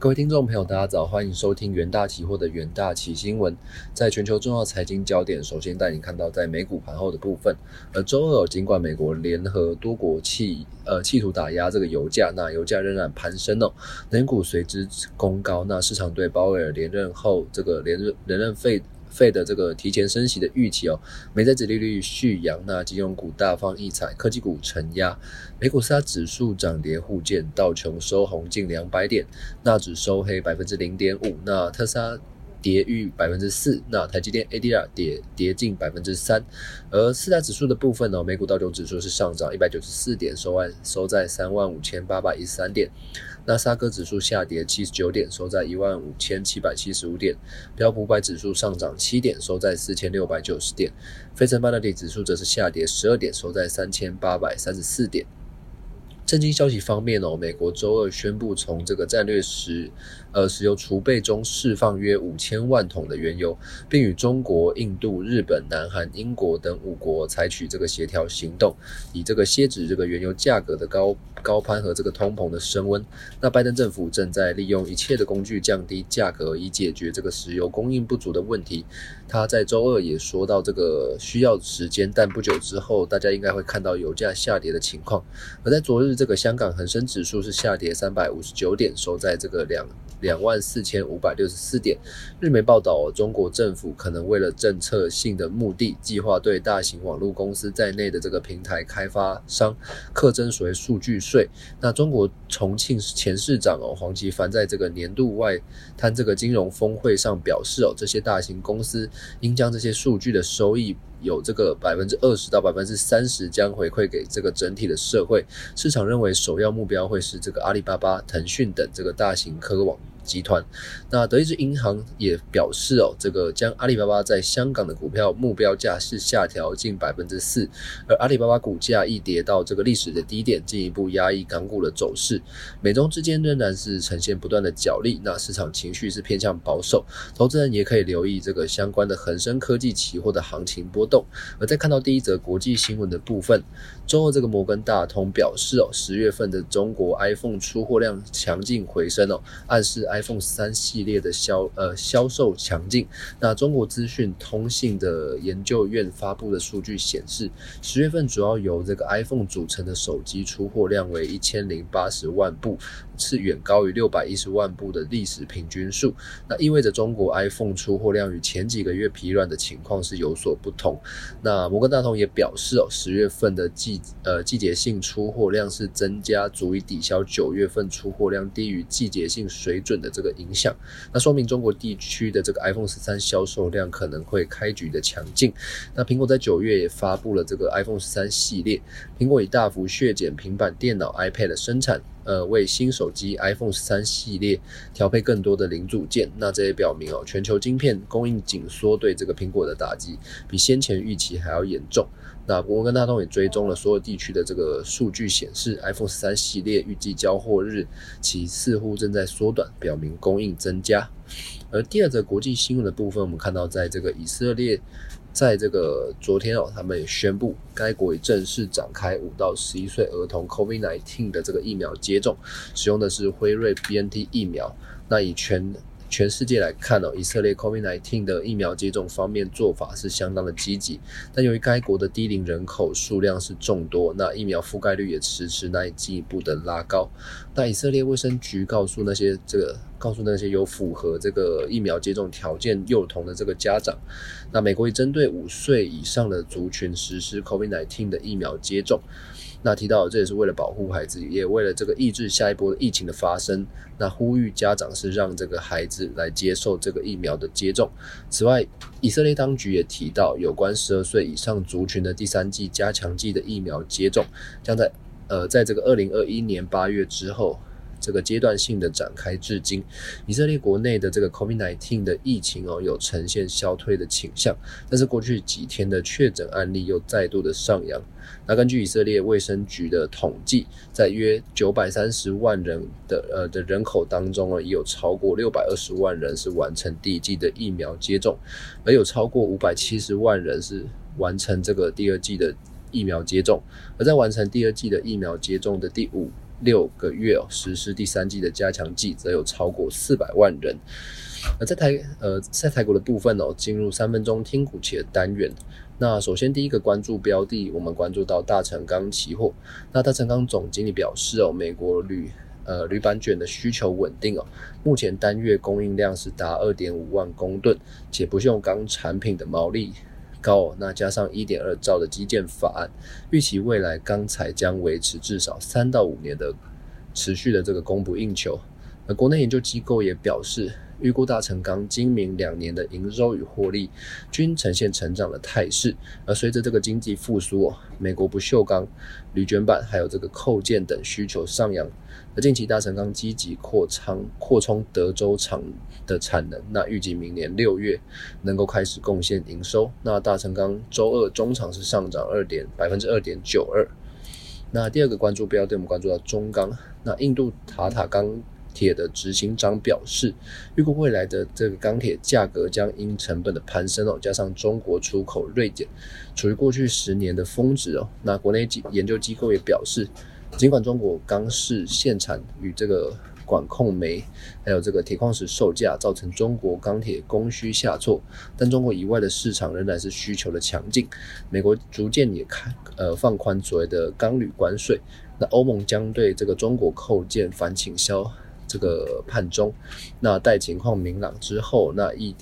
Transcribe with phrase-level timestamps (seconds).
[0.00, 3.54] 各位听众朋友，大家早，欢迎收听元大期货的元大期新闻。
[3.92, 7.54] 在全球重要财经焦点，首先带你看到在美股盘后的部分。
[7.92, 13.70] 而周二，尽管美国联合多国企呃企图打压这个油价，那油价仍然攀升哦，
[14.08, 14.88] 能股随之
[15.18, 15.64] 攻高。
[15.64, 18.82] 那市场对鲍威尔连任后这个连任连任费。
[19.10, 20.98] 费的这个提前升息的预期哦，
[21.34, 25.18] 美债指利率续扬，那金融股大放异彩，科技股承压，
[25.58, 29.26] 美股三大指数涨跌互见，道琼收红近两百点，
[29.64, 32.18] 纳指收黑百分之零点五，那特斯拉。
[32.62, 36.44] 跌逾百分之四，那台积电 ADR 跌跌近百分之三，
[36.90, 42.90] 而四大指数的部分呢，美股道琼指数是上涨一百九十四点，收万收在三万五千八百一十三点，
[43.46, 47.34] 那沙哥指数下跌七十九点，收在一万五千七百七十五点，
[47.74, 50.92] 标普五百指数上涨七点，收在四千六百九十点，
[51.34, 55.26] 费城半导体指数则是下跌十二点，收在三千八百三十四点。
[56.30, 59.90] 震惊消息方面哦，美国周二宣布从这个战略石
[60.30, 68.76] 呃石油储备中释放约五千万桶的原油，并与中国、印度、日本、南韩、英国等五国采取这个协调行动，
[69.12, 73.04] 以这个歇止这个原油价格的高高攀和这个通膨的升温。
[73.40, 78.84] 那拜登政府正在利用一切的工具降低价格，以解决这个石油供应不足的问题。
[79.26, 85.24] 他在周二也说到这个需要时间，但不久之后大家应该会看到油价下跌的情况。
[85.64, 86.19] 而在昨日。
[86.20, 89.86] 这个香港恒生指数是下跌三百五十九点，收在这个两
[90.20, 91.96] 两万四千五百六十四点。
[92.38, 99.74] 日媒报道，中国政府可能为了政策性的目的，计划对大型网络公司在内的这个平台开发商
[100.12, 101.48] 课征所谓数据税。
[101.80, 105.58] 那中国重庆前市长哦黄奇帆在这个年度外
[105.96, 109.08] 滩这个金融峰会上表示哦，这些大型公司
[109.40, 110.94] 应将这些数据的收益。
[111.20, 115.44] 有这个百分之二十到百分之三十将回馈给这个整体的社会，
[115.76, 119.98] 市场认为首要目标会是这个阿里巴巴、腾讯等这个大型科网。
[120.30, 120.64] 集团，
[121.10, 127.68] 那德意志银行也表示哦，这个将阿里巴巴在香港的股票目标价是下调近百分之四，
[128.06, 132.40] 而阿里巴巴股价一跌到这个历史的低点，进一步压抑港股的走势。
[132.80, 137.04] 美中之间仍然是呈现不断的角力，那市场情绪是偏向保守，
[137.34, 141.24] 投资人也可以留意这个相关的恒生科技期货的行情波动。
[141.58, 143.60] 而在看到第一则国际新闻的部分，
[144.06, 150.19] 周二这个摩根大通表示哦，十月份的中国 iPhone 出货量强劲回升哦，暗示 i。
[150.20, 153.06] iPhone 三系列的销呃销售强劲。
[153.38, 157.50] 那中国资讯通信的研究院发布的数据显示，
[157.80, 162.78] 十月份主要由这个 iPhone 组成的手机出货量为一千零八十万部，
[163.20, 166.12] 是远高于六百一十万部的历史平均数。
[166.48, 171.00] 那意味着中国 iPhone 出货量与前几个月疲软的情况是有所不同。
[171.40, 180.00] 那摩根大通也表示哦，十月份的季呃季节性出货量是增加，足以抵消九月份出货量低于季节性水准。
[180.00, 180.74] 的这个影响，
[181.12, 185.52] 那说明中国地区的这个 iPhone 十三销售量可能会开局的强劲。
[185.94, 188.80] 那苹果在九月也发布了这个 iPhone 十三系列，
[189.18, 194.60] 苹果已大幅削减平板电脑 iPad 的生产，呃，为新手机 iPhone 十三系列
[194.92, 196.30] 调配更多的零组件。
[196.36, 202.06] 那这也表明哦，全球晶片供应紧缩对这个苹果的打击比先前预期还要严重。
[202.46, 207.86] 那摩根大通也追踪了所有地区的这个数据，显示 iPhone 十三系列预计交货日
[208.20, 211.08] 期似乎正在缩短，表明供应增加。
[211.70, 214.80] 而第二则国际新闻的部分，我们看到，在这个以色列，
[215.32, 222.36] 在这个昨天哦，他们也宣布，该国已正式展开五到十一岁儿童 COVID-19 的这个疫苗接种，
[222.74, 224.74] 使用的是辉瑞 BNT 疫苗。
[225.08, 225.74] 那以全
[226.10, 230.98] 全世界来看哦，以色列 COVID-19 的疫苗接种方面做法是相当的积极，
[231.32, 237.08] 但由于该国的低龄人口数量是众多，那疫苗覆盖率也迟迟难以进一步的拉高。
[237.54, 243.96] 那以色列卫生局告诉那些这个告诉那些有符合这个疫苗接种条件幼童的这个家长，
[244.52, 249.00] 那美国已针对五岁以上的族群实施 COVID-19 的疫苗接种。
[249.62, 253.66] 那提到这也是为了保护孩子，也为了这个抑制下一波疫情的发生。
[253.98, 257.90] 那呼吁家长是让这个孩子来接受这个疫苗的接种。
[258.30, 258.66] 此外，
[259.00, 264.24] 以色列当局也提到，有关十二岁以上族群的第三剂加强剂的疫苗接种，
[264.62, 264.90] 将在
[265.28, 267.58] 呃在这个二零二一年八月之后。
[268.00, 269.84] 这个阶段性的展开至今，
[270.26, 274.56] 以色列国内的这个 COVID-19 的疫情哦，有呈现消退的倾向，
[274.88, 278.00] 但是过去几天的确诊案例又再度的上扬。
[278.46, 288.36] 那根据以色列卫生局的统计，在约九百三十万人的呃的人口当中哦，已有超过六百二十万人是完成第一剂的疫苗接种，
[288.84, 290.86] 而有超过五百七十万人是
[291.18, 292.54] 完成这个第二剂的
[292.90, 293.62] 疫苗接种，
[293.98, 296.30] 而在完成第二剂的疫苗接种的第五。
[296.60, 300.76] 六个月哦，实施第三季的加强剂，则有超过四百万人。
[301.58, 305.50] 而在台呃在台股的部分哦，进入三分钟听股期的单元。
[305.98, 309.52] 那首先第一个关注标的，我们关注到大成钢期货。
[309.92, 312.30] 那大成钢总经理表示哦，美国铝
[312.64, 314.44] 呃铝板卷的需求稳定哦，
[314.84, 317.78] 目前单月供应量是达二点五万公吨，
[318.10, 319.92] 且不锈钢产品的毛利
[320.40, 320.74] 高。
[320.78, 322.90] 那加上一点二兆的基建法案，
[323.30, 326.54] 预期未来钢材将维持至少三到五年的
[327.14, 328.58] 持续的这个供不应求。
[329.06, 330.72] 那国内研究机构也表示。
[331.00, 333.90] 预估大成钢今明两年的营收与获利
[334.30, 338.86] 均呈现成长的态势，而随着这个经济复苏，美国不锈钢、
[339.34, 341.88] 铝卷板还有这个扣件等需求上扬，
[342.34, 345.62] 而近期大成钢积极扩仓扩充德州厂
[346.06, 347.98] 的产能，那预计明年六月
[348.42, 349.90] 能够开始贡献营收。
[350.02, 353.88] 那大成钢周二中场是上涨二点百分之二点九二。
[354.72, 356.70] 那第二个关注标的，我们关注到中钢，
[357.02, 358.42] 那印度塔塔钢。
[358.80, 360.32] 铁的执行长表示，
[360.74, 365.86] 预估未来的这个钢铁价格将因成本的攀升哦，加上中国出口锐减，
[366.34, 368.08] 处于过去十年的峰值哦。
[368.22, 370.08] 那国内研究机构也表示，
[370.56, 373.12] 尽管中国钢市限产与这个
[373.44, 374.24] 管控煤，
[374.64, 378.18] 还有这个铁矿石售价造成中国钢铁供需下挫，
[378.56, 381.06] 但中国以外的市场仍然是需求的强劲。
[381.50, 384.98] 美国逐渐也开呃放宽所谓的钢铝关税，
[385.38, 388.24] 那欧盟将对这个中国扣件反倾销。
[388.70, 389.74] 这个判中，
[390.20, 392.32] 那待情况明朗之后，那疫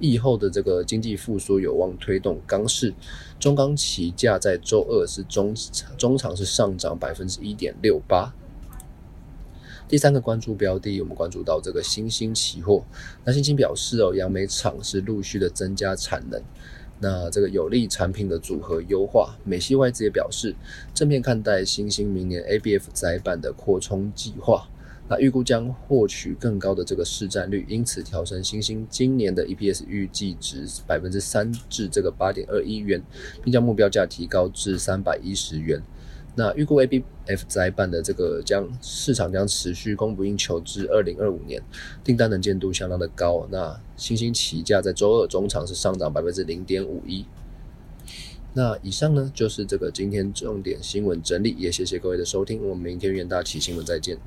[0.00, 2.94] 疫后的这个经济复苏有望推动钢市。
[3.38, 5.54] 中钢期价在周二是中
[5.98, 8.32] 中场是上涨百分之一点六八。
[9.86, 12.82] 第三个关注标的，我们关注到这个新兴期货。
[13.22, 16.42] 那新兴表示哦，杨梅厂是陆续的增加产能，
[16.98, 19.36] 那这个有利产品的组合优化。
[19.44, 20.56] 美系外资也表示
[20.94, 24.66] 正面看待新兴明年 ABF 窄板的扩充计划。
[25.06, 33.02] 那预估将获取更高的这个市占率，因此调升新兴今年的 EPS 预计值百分之三至这个八点二一元，
[33.42, 35.82] 并将目标价提高至三百一十元。
[36.36, 41.62] 那预估 ABF 窄板的这个将市场将持续供不应求至二零二五年，
[42.02, 43.46] 订单能见度相当的高。
[43.52, 47.24] 那新兴起价在周二中场是上涨百分之零点五一。
[48.54, 54.18] 那以上呢就是这个今天重点新闻整理，也谢谢各位的收听，我们明天元大旗新闻再见。